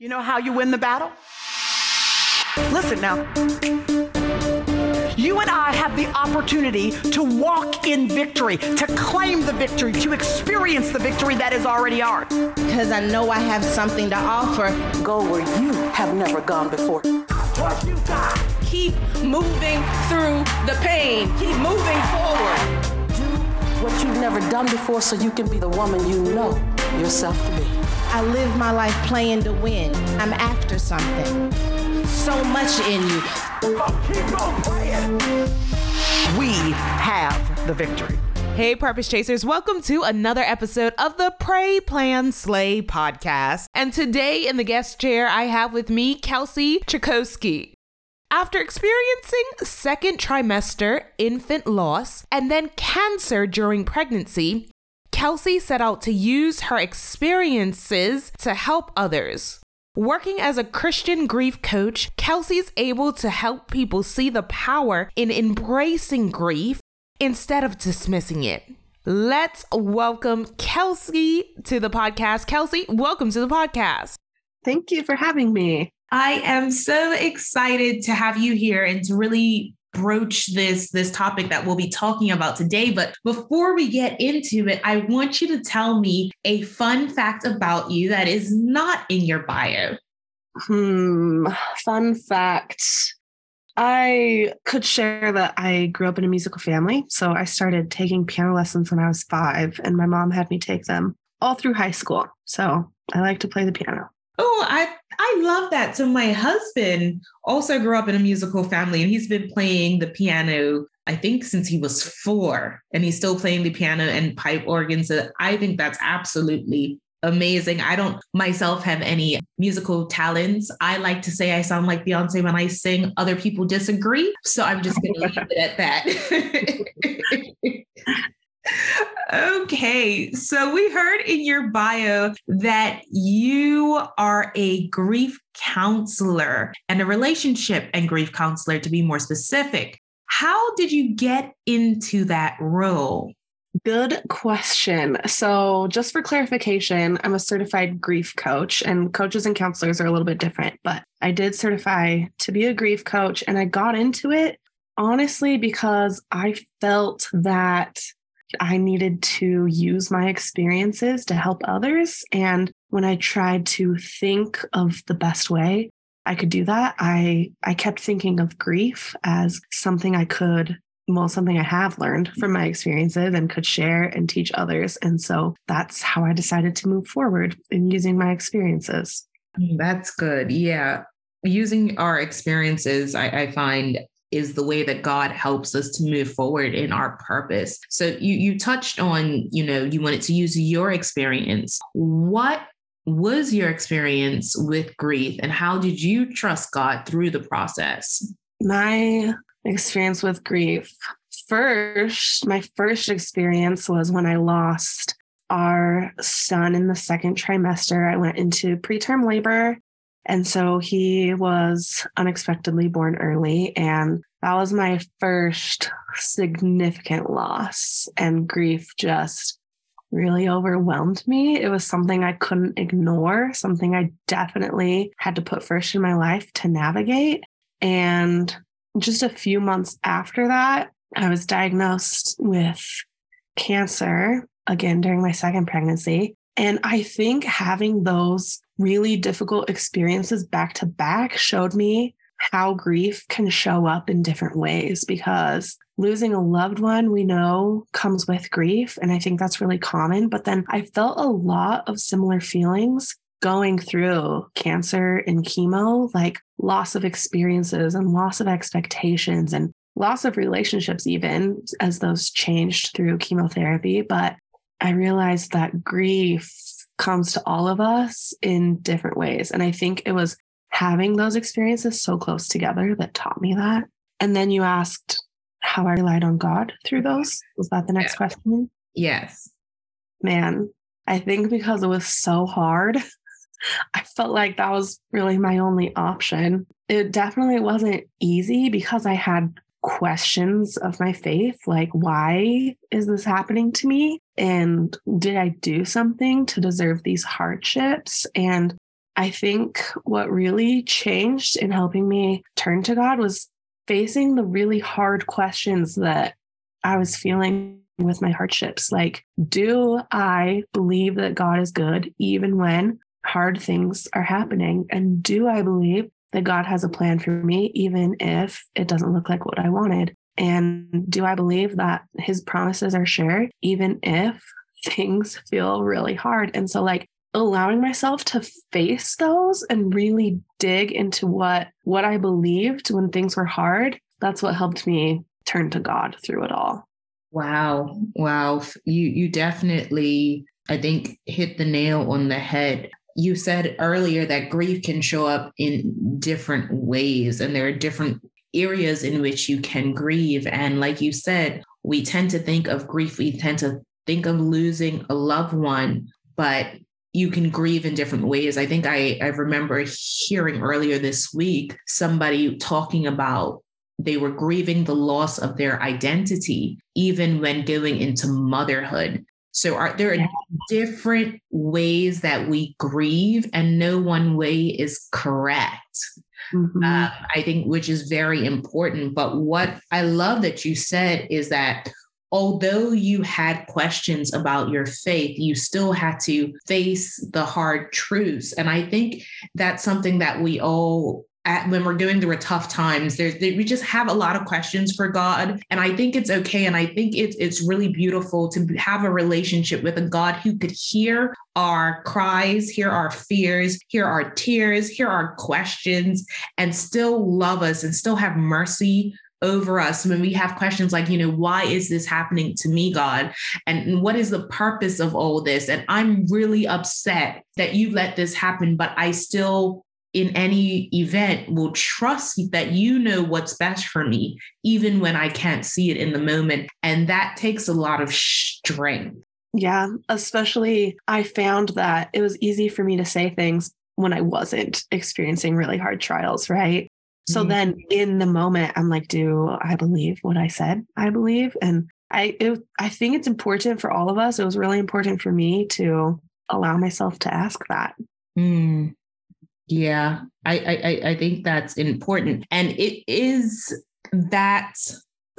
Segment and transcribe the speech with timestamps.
[0.00, 1.12] You know how you win the battle?
[2.72, 3.16] Listen now.
[5.14, 10.14] You and I have the opportunity to walk in victory, to claim the victory, to
[10.14, 12.28] experience the victory that is already ours.
[12.54, 14.70] Because I know I have something to offer.
[15.02, 17.02] Go where you have never gone before.
[17.02, 18.42] What you got?
[18.62, 21.28] Keep moving through the pain.
[21.38, 22.60] Keep moving forward.
[23.18, 23.26] Do
[23.84, 26.56] what you've never done before so you can be the woman you know
[26.98, 27.79] yourself to be.
[28.12, 29.94] I live my life playing to win.
[30.18, 31.52] I'm after something.
[32.06, 33.20] So much in you.
[33.60, 35.16] Keep on playing.
[36.36, 38.18] We have the victory.
[38.56, 43.66] Hey, Purpose Chasers, welcome to another episode of the Pray, Plan, Slay podcast.
[43.76, 47.74] And today in the guest chair, I have with me Kelsey Chakosky.
[48.28, 54.68] After experiencing second trimester infant loss and then cancer during pregnancy,
[55.20, 59.60] Kelsey set out to use her experiences to help others.
[59.94, 65.30] Working as a Christian grief coach, Kelsey's able to help people see the power in
[65.30, 66.80] embracing grief
[67.20, 68.62] instead of dismissing it.
[69.04, 72.46] Let's welcome Kelsey to the podcast.
[72.46, 74.14] Kelsey, welcome to the podcast.
[74.64, 75.90] Thank you for having me.
[76.10, 81.48] I am so excited to have you here and to really broach this this topic
[81.48, 85.48] that we'll be talking about today but before we get into it i want you
[85.48, 89.96] to tell me a fun fact about you that is not in your bio
[90.56, 91.46] Hmm.
[91.84, 92.82] Fun fact.
[93.76, 97.04] I could share that I grew up in a musical family.
[97.08, 100.58] So I started taking piano lessons when I was five, and my mom had me
[100.58, 102.26] take them all through high school.
[102.44, 104.10] So I like to play the piano.
[104.40, 109.02] Oh i i love that so my husband also grew up in a musical family
[109.02, 113.38] and he's been playing the piano i think since he was four and he's still
[113.38, 117.82] playing the piano and pipe organ so i think that's absolutely amazing.
[117.82, 120.70] I don't myself have any musical talents.
[120.80, 123.12] I like to say I sound like Beyonce when I sing.
[123.18, 124.34] Other people disagree.
[124.44, 126.06] So I'm just going to leave it at that.
[129.32, 130.32] okay.
[130.32, 137.90] So we heard in your bio that you are a grief counselor and a relationship
[137.94, 140.00] and grief counselor, to be more specific.
[140.26, 143.32] How did you get into that role?
[143.84, 145.16] Good question.
[145.26, 150.10] So, just for clarification, I'm a certified grief coach, and coaches and counselors are a
[150.10, 153.96] little bit different, but I did certify to be a grief coach, and I got
[153.96, 154.58] into it
[154.96, 158.00] honestly because I felt that
[158.58, 162.24] I needed to use my experiences to help others.
[162.32, 165.90] And when I tried to think of the best way
[166.26, 170.78] I could do that, I, I kept thinking of grief as something I could
[171.14, 174.96] well, something I have learned from my experiences and could share and teach others.
[174.98, 179.26] And so that's how I decided to move forward in using my experiences.
[179.58, 180.50] Mm, that's good.
[180.50, 181.04] Yeah.
[181.42, 183.98] Using our experiences, I, I find
[184.30, 187.78] is the way that God helps us to move forward in our purpose.
[187.88, 191.80] So you you touched on, you know, you wanted to use your experience.
[191.92, 192.60] What
[193.06, 198.32] was your experience with grief and how did you trust God through the process?
[198.60, 200.94] My experience with grief.
[201.48, 205.16] First, my first experience was when I lost
[205.48, 208.10] our son in the second trimester.
[208.10, 209.78] I went into preterm labor.
[210.26, 213.76] And so he was unexpectedly born early.
[213.76, 218.08] And that was my first significant loss.
[218.16, 219.58] And grief just
[220.10, 221.60] really overwhelmed me.
[221.60, 226.14] It was something I couldn't ignore, something I definitely had to put first in my
[226.14, 227.44] life to navigate.
[227.80, 228.54] And
[228.98, 232.84] just a few months after that, I was diagnosed with
[233.56, 236.36] cancer again during my second pregnancy.
[236.56, 243.26] And I think having those really difficult experiences back to back showed me how grief
[243.28, 248.50] can show up in different ways because losing a loved one we know comes with
[248.50, 248.98] grief.
[249.02, 250.30] And I think that's really common.
[250.30, 256.38] But then I felt a lot of similar feelings going through cancer and chemo, like
[256.58, 262.92] loss of experiences and loss of expectations and loss of relationships, even as those changed
[262.94, 264.00] through chemotherapy.
[264.00, 264.36] But
[264.80, 266.50] I realized that grief
[267.00, 269.50] comes to all of us in different ways.
[269.50, 270.36] And I think it was
[270.68, 273.84] having those experiences so close together that taught me that.
[274.20, 275.24] And then you asked
[275.60, 277.40] how I relied on God through those.
[277.56, 278.16] Was that the next yeah.
[278.16, 278.70] question?
[278.94, 279.50] Yes.
[280.22, 280.70] Man,
[281.06, 282.98] I think because it was so hard,
[283.94, 286.66] I felt like that was really my only option.
[286.88, 293.24] It definitely wasn't easy because I had questions of my faith like, why is this
[293.24, 294.20] happening to me?
[294.36, 298.26] And did I do something to deserve these hardships?
[298.34, 298.76] And
[299.16, 303.48] I think what really changed in helping me turn to God was
[303.86, 306.34] facing the really hard questions that
[306.84, 308.90] I was feeling with my hardships.
[308.90, 314.86] Like, do I believe that God is good even when hard things are happening?
[314.90, 319.12] And do I believe that God has a plan for me even if it doesn't
[319.12, 320.14] look like what I wanted?
[320.36, 324.42] And do I believe that his promises are sure even if
[324.84, 326.50] things feel really hard?
[326.54, 332.16] And so, like, allowing myself to face those and really dig into what what I
[332.16, 336.88] believed when things were hard, that's what helped me turn to God through it all.
[337.32, 338.00] Wow.
[338.14, 338.62] Wow.
[338.84, 342.90] You you definitely I think hit the nail on the head.
[343.20, 348.22] You said earlier that grief can show up in different ways and there are different
[348.54, 352.86] areas in which you can grieve and like you said, we tend to think of
[352.86, 356.66] grief we tend to think of losing a loved one, but
[357.12, 358.56] you can grieve in different ways.
[358.56, 359.84] I think I, I remember
[360.26, 363.62] hearing earlier this week somebody talking about
[363.98, 369.24] they were grieving the loss of their identity, even when going into motherhood.
[369.52, 370.26] So are, there are yeah.
[370.68, 375.98] different ways that we grieve, and no one way is correct.
[376.54, 376.82] Mm-hmm.
[376.82, 379.14] Uh, I think, which is very important.
[379.14, 381.88] But what I love that you said is that
[382.32, 388.52] although you had questions about your faith, you still had to face the hard truths.
[388.52, 389.22] And I think
[389.54, 393.64] that's something that we all at, when we're going through tough times there's there, we
[393.64, 396.86] just have a lot of questions for god and i think it's okay and i
[396.86, 401.34] think it's it's really beautiful to have a relationship with a god who could hear
[401.56, 406.26] our cries hear our fears hear our tears hear our questions
[406.58, 411.08] and still love us and still have mercy over us when we have questions like,
[411.08, 413.32] you know, why is this happening to me, God?
[413.66, 415.68] And what is the purpose of all this?
[415.68, 421.52] And I'm really upset that you let this happen, but I still, in any event,
[421.52, 425.96] will trust that you know what's best for me, even when I can't see it
[425.96, 426.68] in the moment.
[426.82, 429.16] And that takes a lot of strength.
[429.52, 434.20] Yeah, especially I found that it was easy for me to say things when I
[434.20, 436.88] wasn't experiencing really hard trials, right?
[437.28, 437.48] So mm-hmm.
[437.48, 441.56] then in the moment, I'm like, do I believe what I said I believe?
[441.60, 444.38] And I, it, I think it's important for all of us.
[444.38, 447.94] It was really important for me to allow myself to ask that.
[448.38, 448.94] Mm.
[449.70, 452.44] Yeah, I, I, I think that's important.
[452.50, 453.72] And it is
[454.12, 454.74] that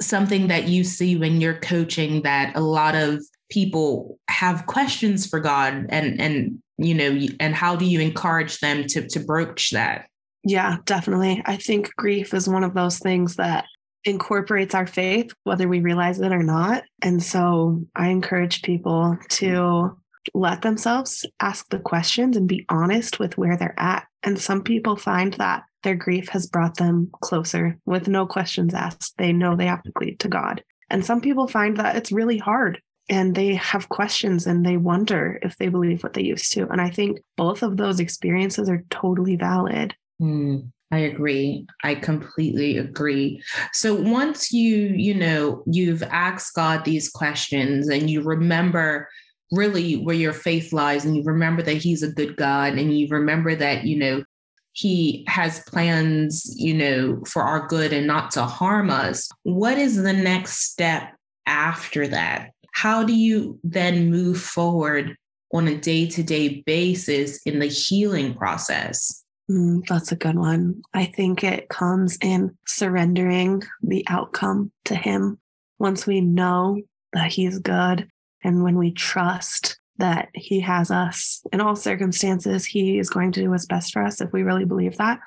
[0.00, 5.38] something that you see when you're coaching that a lot of people have questions for
[5.38, 10.06] God and, and, you know, and how do you encourage them to, to broach that?
[10.44, 11.42] Yeah, definitely.
[11.44, 13.66] I think grief is one of those things that
[14.04, 16.84] incorporates our faith, whether we realize it or not.
[17.02, 19.96] And so I encourage people to
[20.34, 24.06] let themselves ask the questions and be honest with where they're at.
[24.22, 29.14] And some people find that their grief has brought them closer with no questions asked.
[29.18, 30.62] They know they have to plead to God.
[30.90, 35.38] And some people find that it's really hard and they have questions and they wonder
[35.42, 36.68] if they believe what they used to.
[36.68, 39.94] And I think both of those experiences are totally valid.
[40.20, 41.66] Mm, I agree.
[41.82, 43.42] I completely agree.
[43.72, 49.08] So once you, you know, you've asked God these questions and you remember
[49.52, 53.06] really where your faith lies and you remember that he's a good God and you
[53.08, 54.24] remember that, you know,
[54.72, 59.28] he has plans, you know, for our good and not to harm us.
[59.42, 61.14] What is the next step
[61.46, 62.50] after that?
[62.72, 65.14] How do you then move forward
[65.52, 69.22] on a day to day basis in the healing process?
[69.50, 70.80] Mm, that's a good one.
[70.94, 75.38] I think it comes in surrendering the outcome to Him.
[75.78, 76.80] Once we know
[77.12, 78.08] that He's good
[78.44, 83.40] and when we trust that He has us in all circumstances, He is going to
[83.40, 84.20] do what's best for us.
[84.20, 85.20] If we really believe that,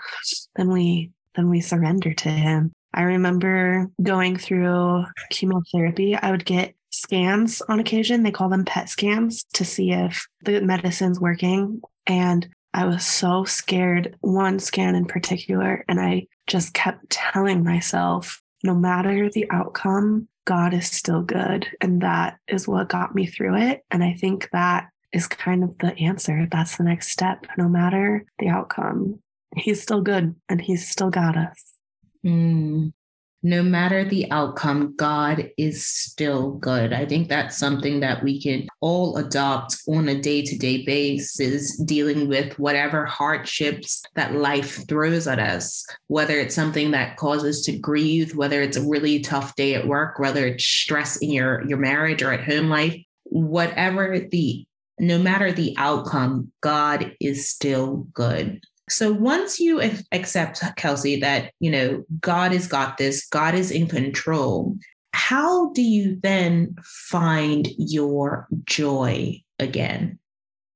[0.55, 2.71] then we then we surrender to Him.
[2.93, 6.15] I remember going through chemotherapy.
[6.15, 8.23] I would get scans on occasion.
[8.23, 11.81] They call them PET scans to see if the medicine's working.
[12.07, 18.41] And I was so scared, one scan in particular, and I just kept telling myself,
[18.63, 21.67] no matter the outcome, God is still good.
[21.81, 23.83] And that is what got me through it.
[23.91, 26.47] And I think that is kind of the answer.
[26.51, 27.45] That's the next step.
[27.57, 29.19] No matter the outcome,
[29.55, 31.73] He's still good and He's still got us.
[32.25, 32.93] Mm
[33.45, 36.91] no matter the outcome, God is still good.
[36.91, 41.77] I think that's something that we can all adopt on a day to day basis,
[41.83, 47.77] dealing with whatever hardships that life throws at us, whether it's something that causes to
[47.77, 51.77] grieve, whether it's a really tough day at work, whether it's stress in your, your
[51.77, 54.65] marriage or at home life, whatever the
[54.97, 58.63] no matter the outcome, God is still good.
[58.89, 63.87] So once you accept, Kelsey, that, you know, God has got this, God is in
[63.87, 64.77] control,
[65.13, 70.19] how do you then find your joy again?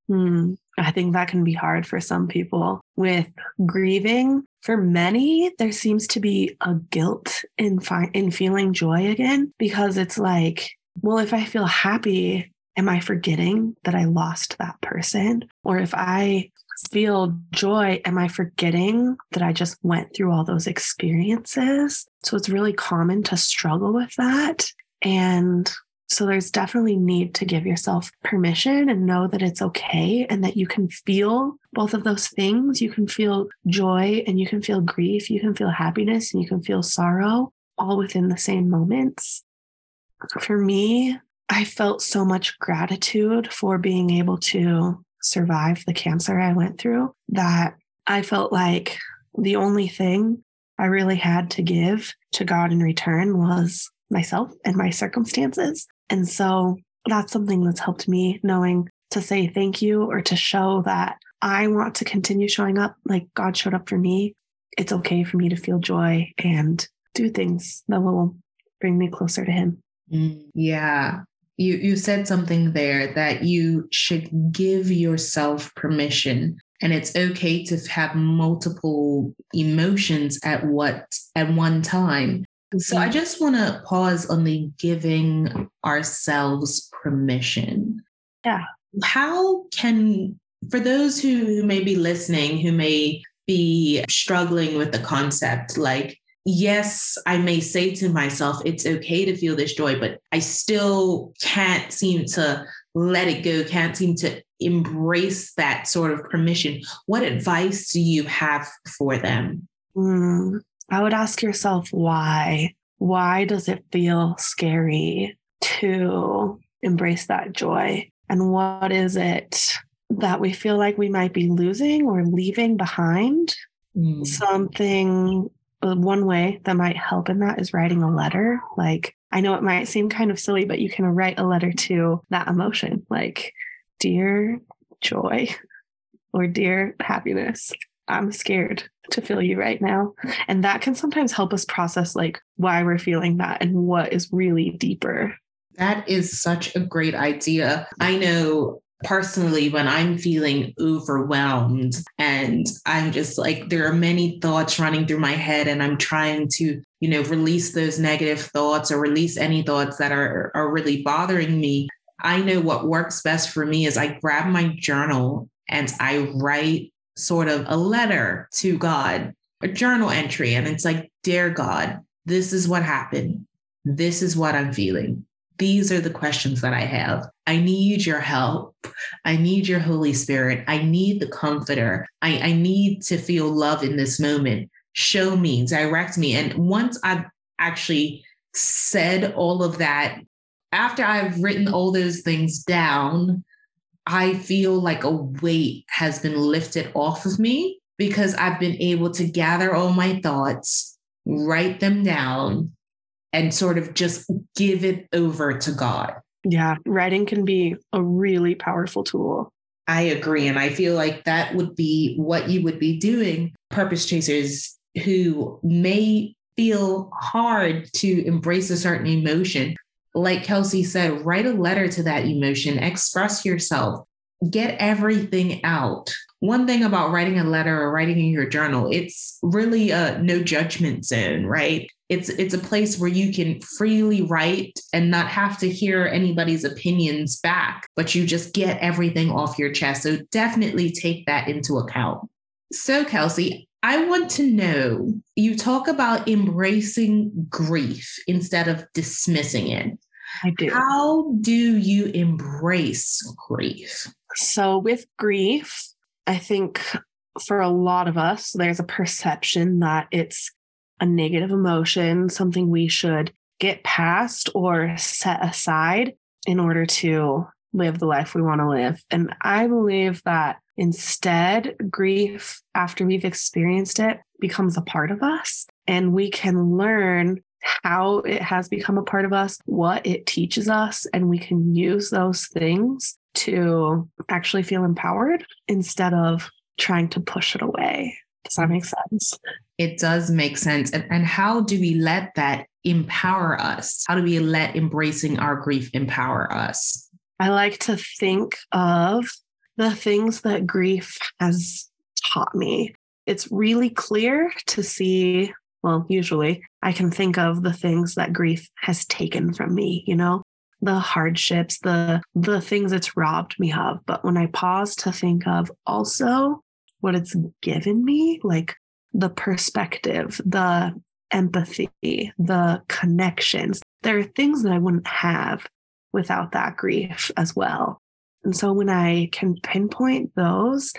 [0.07, 0.53] Hmm.
[0.77, 2.81] I think that can be hard for some people.
[2.95, 3.31] With
[3.65, 9.53] grieving, for many, there seems to be a guilt in fi- in feeling joy again
[9.59, 14.79] because it's like, well, if I feel happy, am I forgetting that I lost that
[14.81, 15.45] person?
[15.63, 16.51] Or if I
[16.91, 22.07] feel joy, am I forgetting that I just went through all those experiences?
[22.23, 24.71] So it's really common to struggle with that.
[25.01, 25.69] And
[26.07, 30.57] so there's definitely need to give yourself permission and know that it's okay and that
[30.57, 32.81] you can feel both of those things.
[32.81, 35.29] You can feel joy and you can feel grief.
[35.29, 39.43] You can feel happiness and you can feel sorrow all within the same moments.
[40.41, 41.17] For me,
[41.49, 47.13] I felt so much gratitude for being able to survive the cancer I went through
[47.29, 47.75] that
[48.07, 48.97] I felt like
[49.37, 50.43] the only thing
[50.77, 55.87] I really had to give to God in return was myself and my circumstances.
[56.09, 60.83] And so that's something that's helped me knowing to say thank you or to show
[60.85, 64.35] that I want to continue showing up like God showed up for me.
[64.77, 68.35] It's okay for me to feel joy and do things that will
[68.79, 69.81] bring me closer to Him.
[70.11, 71.21] Mm, yeah.
[71.59, 77.77] You, you said something there that you should give yourself permission and it's okay to
[77.89, 82.45] have multiple emotions at what at one time
[82.77, 83.11] so I mm-hmm.
[83.11, 88.01] just want to pause on the giving ourselves permission.
[88.45, 88.63] Yeah.
[89.03, 90.39] How can,
[90.69, 96.18] for those who, who may be listening, who may be struggling with the concept, like,
[96.49, 101.33] yes, I may say to myself, it's okay to feel this joy, but I still
[101.41, 102.65] can't seem to
[102.95, 106.81] let it go, can't seem to embrace that sort of permission.
[107.05, 109.67] What advice do you have for them?
[109.95, 112.73] Mm, I would ask yourself why.
[112.97, 118.09] Why does it feel scary to embrace that joy?
[118.27, 119.73] And what is it
[120.09, 123.55] that we feel like we might be losing or leaving behind?
[123.95, 124.25] Mm.
[124.25, 125.49] Something,
[125.81, 128.59] Uh, one way that might help in that is writing a letter.
[128.77, 131.71] Like, I know it might seem kind of silly, but you can write a letter
[131.71, 133.53] to that emotion, like,
[133.99, 134.61] Dear
[135.01, 135.49] joy
[136.33, 137.73] or Dear happiness,
[138.07, 140.13] I'm scared to feel you right now.
[140.47, 144.29] And that can sometimes help us process like why we're feeling that and what is
[144.31, 145.35] really deeper.
[145.75, 147.87] That is such a great idea.
[147.99, 154.79] I know personally when I'm feeling overwhelmed and I'm just like, there are many thoughts
[154.79, 158.99] running through my head and I'm trying to, you know, release those negative thoughts or
[158.99, 161.87] release any thoughts that are, are really bothering me.
[162.21, 166.91] I know what works best for me is I grab my journal and I write
[167.15, 170.55] sort of a letter to God, a journal entry.
[170.55, 173.45] And it's like, Dear God, this is what happened.
[173.85, 175.25] This is what I'm feeling.
[175.59, 177.27] These are the questions that I have.
[177.45, 178.75] I need your help.
[179.25, 180.63] I need your Holy Spirit.
[180.67, 182.07] I need the comforter.
[182.21, 184.71] I, I need to feel love in this moment.
[184.93, 186.35] Show me, direct me.
[186.35, 187.25] And once I've
[187.59, 188.23] actually
[188.53, 190.21] said all of that,
[190.71, 193.43] after I've written all those things down,
[194.05, 199.11] I feel like a weight has been lifted off of me because I've been able
[199.11, 202.71] to gather all my thoughts, write them down,
[203.33, 206.13] and sort of just give it over to God.
[206.43, 209.51] Yeah, writing can be a really powerful tool.
[209.87, 210.47] I agree.
[210.47, 215.59] And I feel like that would be what you would be doing, purpose chasers who
[215.63, 219.75] may feel hard to embrace a certain emotion,
[220.13, 224.05] like Kelsey said, write a letter to that emotion, express yourself,
[224.49, 226.13] get everything out.
[226.39, 230.41] One thing about writing a letter or writing in your journal, it's really a no
[230.41, 231.89] judgment zone, right?
[232.09, 236.63] It's it's a place where you can freely write and not have to hear anybody's
[236.63, 240.03] opinions back, but you just get everything off your chest.
[240.03, 242.27] So definitely take that into account.
[242.71, 249.97] So Kelsey, I want to know you talk about embracing grief instead of dismissing it.
[250.43, 250.69] I do.
[250.69, 254.07] How do you embrace grief?
[254.35, 255.89] So, with grief,
[256.27, 256.81] I think
[257.45, 260.51] for a lot of us, there's a perception that it's
[260.99, 266.13] a negative emotion, something we should get past or set aside
[266.47, 269.03] in order to live the life we want to live.
[269.11, 275.67] And I believe that instead, grief, after we've experienced it, becomes a part of us.
[275.85, 280.69] And we can learn how it has become a part of us, what it teaches
[280.69, 287.19] us, and we can use those things to actually feel empowered instead of trying to
[287.19, 288.17] push it away.
[288.49, 289.37] Does that make sense?
[289.77, 290.91] It does make sense.
[290.91, 294.03] And, and how do we let that empower us?
[294.07, 297.09] How do we let embracing our grief empower us?
[297.39, 299.25] I like to think of
[299.77, 301.89] the things that grief has
[302.25, 302.93] taught me.
[303.25, 305.53] It's really clear to see,
[305.83, 310.15] well, usually I can think of the things that grief has taken from me, you
[310.15, 310.41] know,
[310.81, 313.99] the hardships, the the things it's robbed me of.
[314.05, 316.63] But when I pause to think of also
[316.99, 318.75] what it's given me, like
[319.13, 320.93] the perspective, the
[321.31, 321.91] empathy,
[322.37, 325.65] the connections, there are things that I wouldn't have
[326.13, 328.01] without that grief as well.
[328.43, 330.93] And so when I can pinpoint those,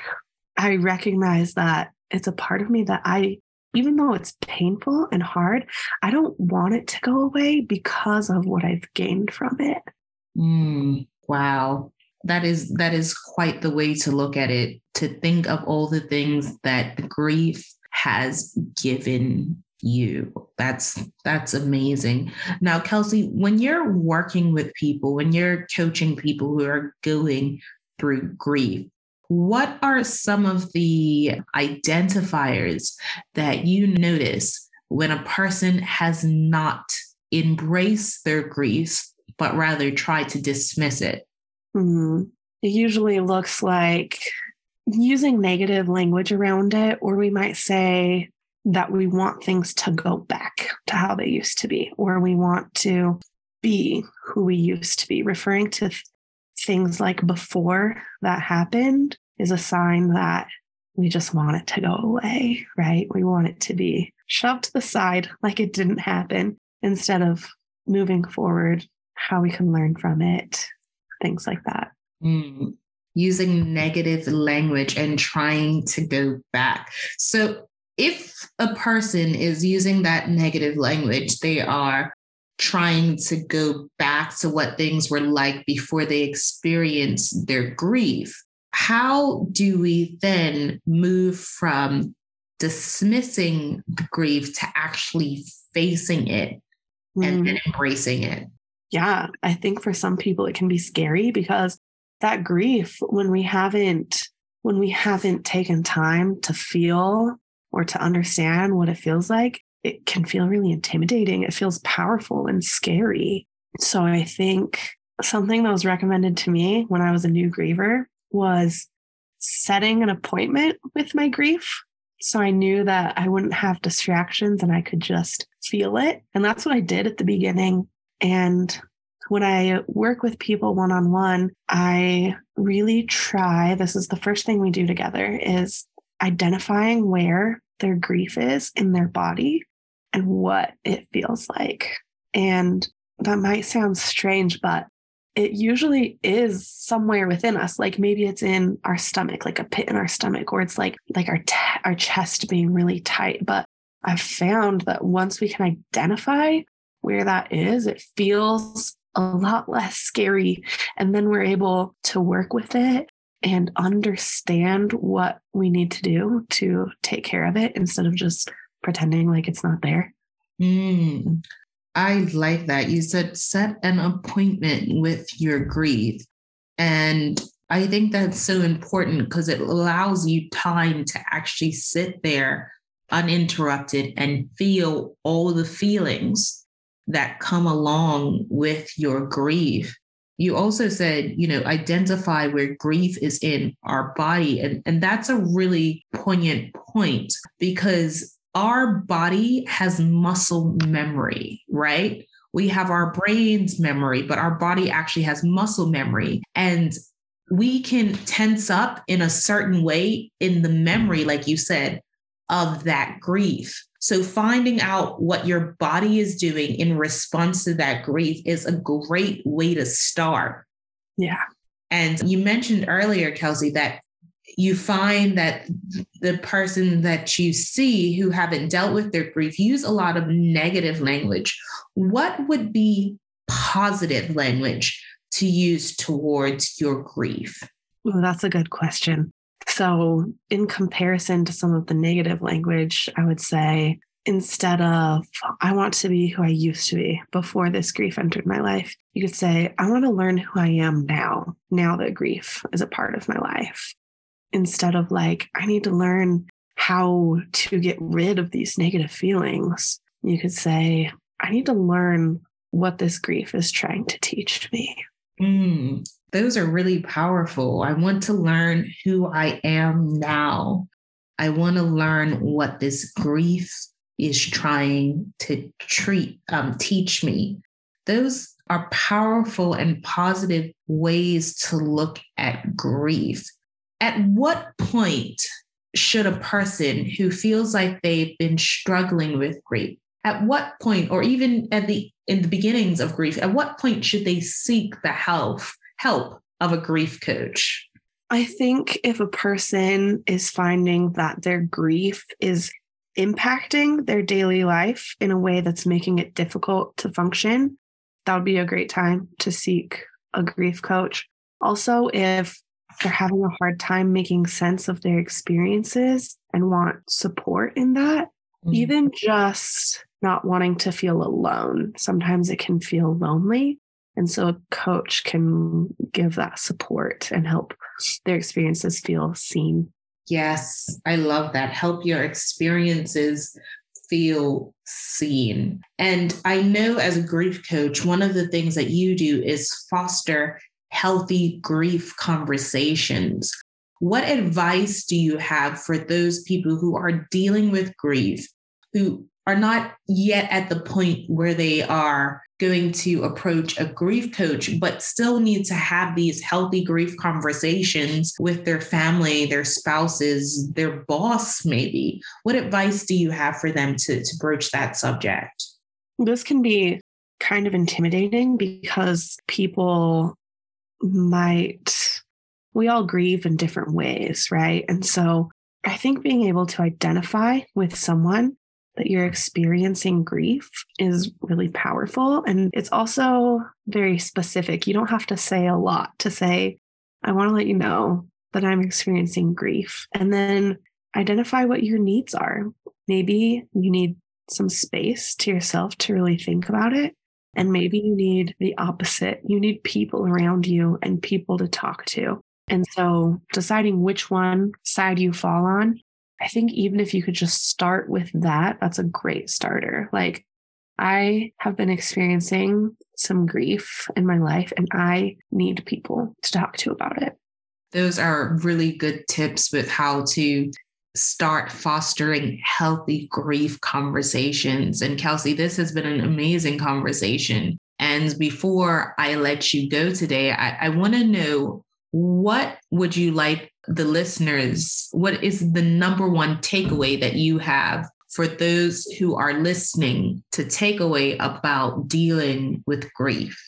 [0.57, 3.38] I recognize that it's a part of me that I,
[3.75, 5.66] even though it's painful and hard,
[6.02, 9.83] I don't want it to go away because of what I've gained from it.
[10.37, 11.92] Mm, wow.
[12.25, 15.89] That is that is quite the way to look at it, to think of all
[15.89, 20.33] the things that the grief has given you.
[20.59, 22.33] That's that's amazing.
[22.61, 27.61] Now, Kelsey, when you're working with people, when you're coaching people who are going
[27.99, 28.87] through grief,
[29.29, 32.95] what are some of the identifiers
[33.35, 36.85] that you notice when a person has not
[37.33, 39.07] embraced their grief,
[39.39, 41.27] but rather tried to dismiss it?
[41.77, 42.25] Mm-hmm.
[42.62, 44.21] It usually looks like
[44.87, 48.31] using negative language around it, or we might say
[48.67, 52.35] that we want things to go back to how they used to be, or we
[52.35, 53.19] want to
[53.62, 55.23] be who we used to be.
[55.23, 56.05] Referring to th-
[56.59, 60.49] things like before that happened is a sign that
[60.97, 63.07] we just want it to go away, right?
[63.15, 67.49] We want it to be shoved to the side like it didn't happen instead of
[67.87, 68.85] moving forward,
[69.15, 70.67] how we can learn from it,
[71.21, 71.93] things like that.
[72.23, 72.75] Mm.
[73.15, 76.93] Using negative language and trying to go back.
[77.19, 82.15] So, if a person is using that negative language, they are
[82.61, 88.43] trying to go back to what things were like before they experienced their grief.
[88.73, 92.15] How do we then move from
[92.59, 96.61] dismissing the grief to actually facing it
[97.17, 97.26] mm.
[97.26, 98.47] and, then embracing it?
[98.91, 101.79] Yeah, I think for some people it can be scary because
[102.21, 104.29] that grief, when we haven't
[104.63, 107.37] when we haven't taken time to feel
[107.73, 111.43] or to understand what it feels like, it can feel really intimidating.
[111.43, 113.47] It feels powerful and scary.
[113.79, 114.91] So I think
[115.23, 118.87] something that was recommended to me when I was a new griever was
[119.39, 121.83] setting an appointment with my grief.
[122.21, 126.23] So I knew that I wouldn't have distractions and I could just feel it.
[126.35, 127.89] And that's what I did at the beginning.
[128.21, 128.78] And
[129.28, 134.45] when I work with people one on one, I really try, this is the first
[134.45, 135.87] thing we do together is
[136.21, 139.63] identifying where their grief is in their body
[140.13, 141.97] and what it feels like.
[142.35, 142.87] And
[143.21, 144.87] that might sound strange, but
[145.37, 149.89] it usually is somewhere within us like maybe it's in our stomach like a pit
[149.89, 151.43] in our stomach or it's like like our
[151.85, 153.65] our chest being really tight but
[154.02, 156.59] i've found that once we can identify
[157.00, 160.63] where that is it feels a lot less scary
[160.97, 163.10] and then we're able to work with it
[163.43, 168.50] and understand what we need to do to take care of it instead of just
[168.82, 170.15] pretending like it's not there.
[170.60, 171.43] Mm,
[171.95, 172.91] I like that.
[172.91, 176.23] You said set an appointment with your grief.
[176.76, 182.73] And I think that's so important because it allows you time to actually sit there
[183.10, 186.60] uninterrupted and feel all the feelings
[187.13, 189.97] that come along with your grief
[190.41, 194.59] you also said, you know, identify where grief is in our body.
[194.59, 202.27] And, and that's a really poignant point because our body has muscle memory, right?
[202.55, 206.43] We have our brain's memory, but our body actually has muscle memory.
[206.55, 206.95] And
[207.51, 212.01] we can tense up in a certain way in the memory, like you said,
[212.50, 213.82] of that grief.
[214.00, 218.73] So, finding out what your body is doing in response to that grief is a
[218.73, 220.65] great way to start.
[221.17, 221.45] Yeah.
[221.91, 224.00] And you mentioned earlier, Kelsey, that
[224.56, 225.67] you find that
[226.21, 230.28] the person that you see who haven't dealt with their grief use a lot of
[230.28, 231.60] negative language.
[231.95, 233.17] What would be
[233.49, 237.63] positive language to use towards your grief?
[238.04, 239.32] Well, that's a good question.
[239.69, 245.27] So, in comparison to some of the negative language, I would say instead of,
[245.61, 248.95] I want to be who I used to be before this grief entered my life,
[249.13, 252.81] you could say, I want to learn who I am now, now that grief is
[252.81, 253.95] a part of my life.
[254.53, 260.01] Instead of like, I need to learn how to get rid of these negative feelings,
[260.23, 265.05] you could say, I need to learn what this grief is trying to teach me.
[265.41, 267.83] Mm, those are really powerful.
[267.83, 270.87] I want to learn who I am now.
[271.39, 273.75] I want to learn what this grief
[274.19, 277.59] is trying to treat um, teach me.
[278.05, 283.49] Those are powerful and positive ways to look at grief.
[284.00, 285.43] At what point
[285.95, 291.23] should a person who feels like they've been struggling with grief, at what point, or
[291.23, 295.09] even at the in the beginnings of grief, at what point should they seek the
[295.09, 295.61] help
[295.97, 297.89] help of a grief coach?
[298.30, 302.71] I think if a person is finding that their grief is
[303.19, 307.76] impacting their daily life in a way that's making it difficult to function,
[308.25, 311.28] that would be a great time to seek a grief coach.
[311.61, 312.56] Also, if
[313.02, 318.28] they're having a hard time making sense of their experiences and want support in that,
[318.65, 318.75] mm-hmm.
[318.75, 323.78] even just not wanting to feel alone, sometimes it can feel lonely.
[324.17, 327.75] And so a coach can give that support and help
[328.25, 329.93] their experiences feel seen.
[330.28, 331.71] Yes, I love that.
[331.71, 333.56] Help your experiences
[334.09, 335.80] feel seen.
[335.99, 339.73] And I know as a grief coach, one of the things that you do is
[339.89, 343.52] foster healthy grief conversations.
[344.00, 348.49] What advice do you have for those people who are dealing with grief,
[348.93, 354.32] who are not yet at the point where they are going to approach a grief
[354.32, 360.71] coach, but still need to have these healthy grief conversations with their family, their spouses,
[360.75, 362.23] their boss, maybe.
[362.45, 365.65] What advice do you have for them to, to broach that subject?
[366.19, 367.00] This can be
[367.41, 370.36] kind of intimidating because people
[371.02, 372.21] might,
[372.73, 374.84] we all grieve in different ways, right?
[374.86, 375.50] And so
[375.82, 378.56] I think being able to identify with someone
[379.00, 382.45] that you're experiencing grief is really powerful.
[382.45, 384.86] And it's also very specific.
[384.86, 386.78] You don't have to say a lot to say,
[387.25, 390.06] I want to let you know that I'm experiencing grief.
[390.15, 390.76] And then
[391.17, 392.67] identify what your needs are.
[393.08, 394.17] Maybe you need
[394.50, 397.15] some space to yourself to really think about it.
[397.56, 399.41] And maybe you need the opposite.
[399.47, 402.43] You need people around you and people to talk to.
[402.69, 406.00] And so deciding which one side you fall on
[406.41, 410.09] I think even if you could just start with that, that's a great starter.
[410.13, 410.47] Like,
[410.99, 416.76] I have been experiencing some grief in my life and I need people to talk
[416.79, 417.37] to about it.
[417.93, 420.71] Those are really good tips with how to
[421.17, 425.03] start fostering healthy grief conversations.
[425.03, 427.79] And Kelsey, this has been an amazing conversation.
[427.99, 433.33] And before I let you go today, I, I want to know what would you
[433.33, 439.34] like the listeners, what is the number one takeaway that you have for those who
[439.34, 443.58] are listening to take away about dealing with grief?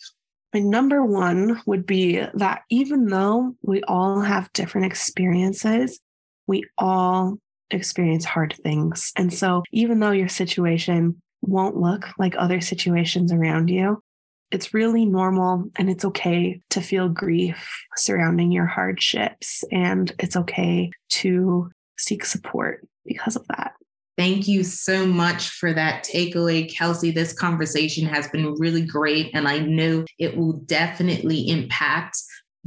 [0.54, 5.98] My number one would be that even though we all have different experiences,
[6.46, 7.38] we all
[7.70, 9.12] experience hard things.
[9.16, 14.02] And so, even though your situation won't look like other situations around you,
[14.52, 19.64] it's really normal and it's okay to feel grief surrounding your hardships.
[19.72, 23.72] And it's okay to seek support because of that.
[24.18, 27.10] Thank you so much for that takeaway, Kelsey.
[27.10, 32.18] This conversation has been really great, and I know it will definitely impact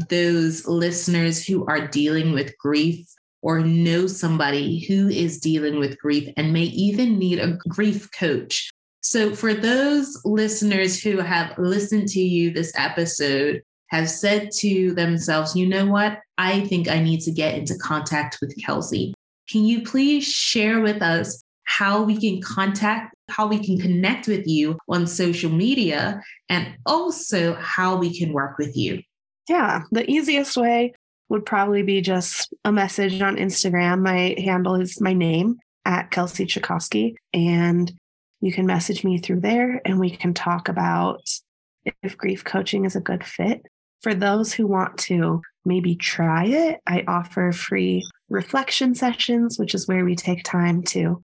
[0.10, 3.08] those listeners who are dealing with grief
[3.44, 8.72] or know somebody who is dealing with grief and may even need a grief coach
[9.06, 15.56] so, for those listeners who have listened to you this episode, have said to themselves,
[15.56, 16.22] you know what?
[16.40, 19.14] I think I need to get into contact with Kelsey.
[19.48, 24.48] Can you please share with us how we can contact, how we can connect with
[24.48, 29.04] you on social media, and also how we can work with you?
[29.48, 30.94] Yeah, the easiest way
[31.30, 34.02] would probably be just a message on Instagram.
[34.02, 37.14] My handle is my name at Kelsey Chakosky.
[37.36, 37.94] And
[38.46, 41.28] you can message me through there and we can talk about
[42.04, 43.64] if grief coaching is a good fit.
[44.04, 49.88] For those who want to maybe try it, I offer free reflection sessions, which is
[49.88, 51.24] where we take time to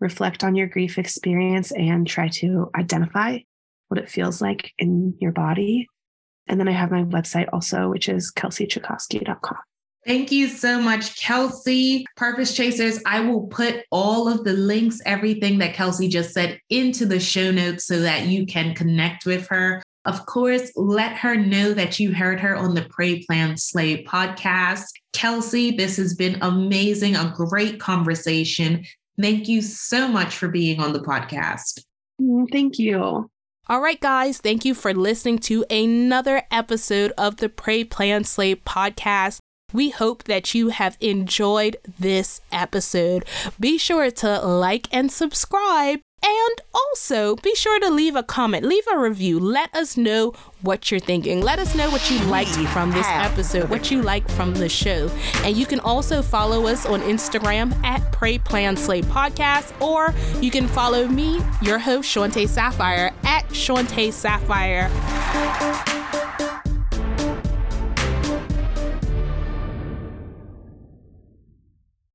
[0.00, 3.36] reflect on your grief experience and try to identify
[3.88, 5.86] what it feels like in your body.
[6.46, 9.58] And then I have my website also, which is kelseychakosky.com.
[10.06, 12.04] Thank you so much, Kelsey.
[12.16, 17.06] Purpose Chasers, I will put all of the links, everything that Kelsey just said, into
[17.06, 19.82] the show notes so that you can connect with her.
[20.04, 24.84] Of course, let her know that you heard her on the Pray Plan Slay podcast.
[25.12, 28.84] Kelsey, this has been amazing, a great conversation.
[29.20, 31.82] Thank you so much for being on the podcast.
[32.22, 33.28] Mm, Thank you.
[33.68, 38.54] All right, guys, thank you for listening to another episode of the Pray Plan Slay
[38.54, 39.40] podcast.
[39.76, 43.26] We hope that you have enjoyed this episode.
[43.60, 46.00] Be sure to like and subscribe.
[46.24, 49.38] And also be sure to leave a comment, leave a review.
[49.38, 51.42] Let us know what you're thinking.
[51.42, 55.10] Let us know what you liked from this episode, what you like from the show.
[55.44, 60.50] And you can also follow us on Instagram at Pray Plan Slay Podcast, or you
[60.50, 64.90] can follow me, your host, Shante Sapphire, at Shante Sapphire.